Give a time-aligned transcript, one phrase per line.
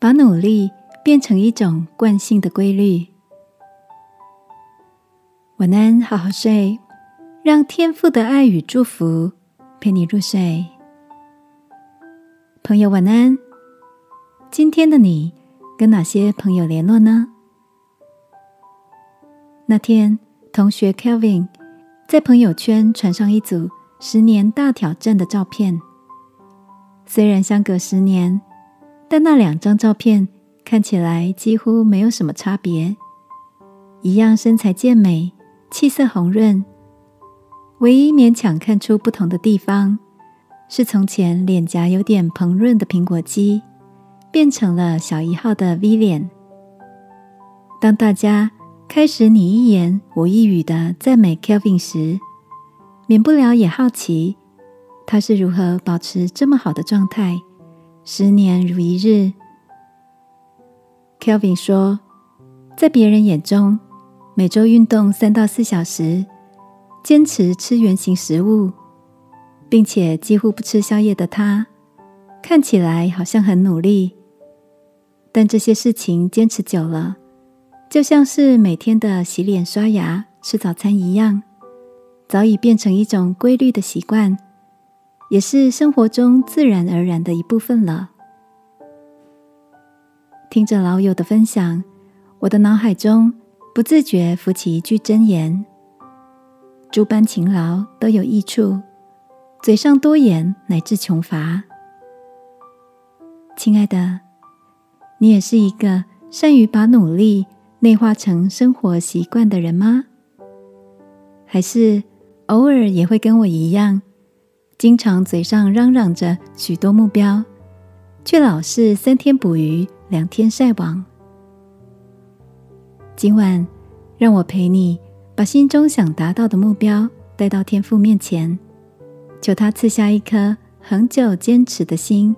[0.00, 0.70] 把努力
[1.04, 3.06] 变成一种惯性的规律。
[5.58, 6.78] 晚安，好好睡，
[7.44, 9.32] 让天赋的爱与祝福
[9.78, 10.64] 陪你入睡。
[12.62, 13.36] 朋友，晚安。
[14.50, 15.34] 今天的你
[15.76, 17.28] 跟哪些朋友联络呢？
[19.66, 20.18] 那天，
[20.50, 21.46] 同学 Kelvin
[22.08, 23.68] 在朋友圈传上一组
[24.00, 25.78] 十年大挑战的照片。
[27.04, 28.40] 虽然相隔十年，
[29.10, 30.28] 但那两张照片
[30.64, 32.96] 看起来几乎没有什么差别，
[34.02, 35.32] 一样身材健美。
[35.72, 36.64] 气色红润，
[37.78, 40.00] 唯一勉强看出不同的地方，
[40.68, 43.62] 是从前脸颊有点膨润的苹果肌，
[44.32, 46.28] 变成了小一号的 V 脸。
[47.80, 48.50] 当大家
[48.88, 52.18] 开始你一言我一语的赞美 Kelvin 时，
[53.06, 54.36] 免不了也好奇
[55.06, 57.40] 他是如何保持这么好的状态，
[58.04, 59.32] 十年如一日。
[61.20, 62.00] Kelvin 说，
[62.76, 63.78] 在别人眼中。
[64.36, 66.24] 每周运动三到四小时，
[67.04, 68.70] 坚持吃圆形食物，
[69.68, 71.66] 并且几乎不吃宵夜的他，
[72.42, 74.16] 看起来好像很努力。
[75.30, 77.16] 但这些事情坚持久了，
[77.90, 81.42] 就像是每天的洗脸、刷牙、吃早餐一样，
[82.26, 84.38] 早已变成一种规律的习惯，
[85.30, 88.10] 也是生活中自然而然的一部分了。
[90.50, 91.82] 听着老友的分享，
[92.40, 93.32] 我的脑海中。
[93.72, 95.64] 不自觉浮起一句真言
[96.90, 98.80] ：“诸般勤劳都有益处，
[99.62, 101.62] 嘴上多言乃至穷乏。”
[103.56, 104.18] 亲爱的，
[105.18, 107.46] 你也是一个善于把努力
[107.78, 110.06] 内化成生活习惯的人吗？
[111.46, 112.02] 还是
[112.46, 114.02] 偶尔也会跟我一样，
[114.80, 117.44] 经常嘴上嚷嚷着许多目标，
[118.24, 121.04] 却老是三天捕鱼两天晒网？
[123.14, 123.66] 今晚，
[124.16, 124.98] 让我陪你
[125.34, 127.06] 把心中想达到的目标
[127.36, 128.58] 带到天父面前，
[129.42, 132.34] 求他赐下一颗恒久坚持的心，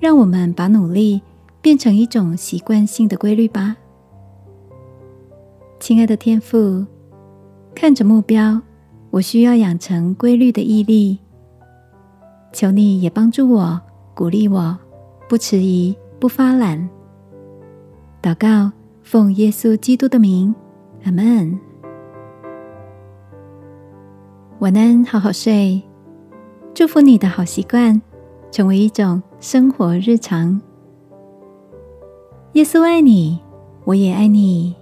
[0.00, 1.20] 让我们把努力
[1.60, 3.76] 变成一种习惯性的规律吧。
[5.78, 6.86] 亲爱的天父，
[7.74, 8.62] 看着目标，
[9.10, 11.18] 我需要养成规律的毅力。
[12.52, 13.80] 求你也帮助我，
[14.14, 14.78] 鼓励我，
[15.28, 16.88] 不迟疑，不发懒。
[18.22, 18.72] 祷告。
[19.04, 20.54] 奉耶稣基督的名，
[21.04, 21.58] 阿门。
[24.60, 25.82] 晚安，好好睡。
[26.72, 28.00] 祝福你的好习惯
[28.52, 30.62] 成为一种生活日常。
[32.52, 33.40] 耶稣爱你，
[33.82, 34.76] 我也爱你。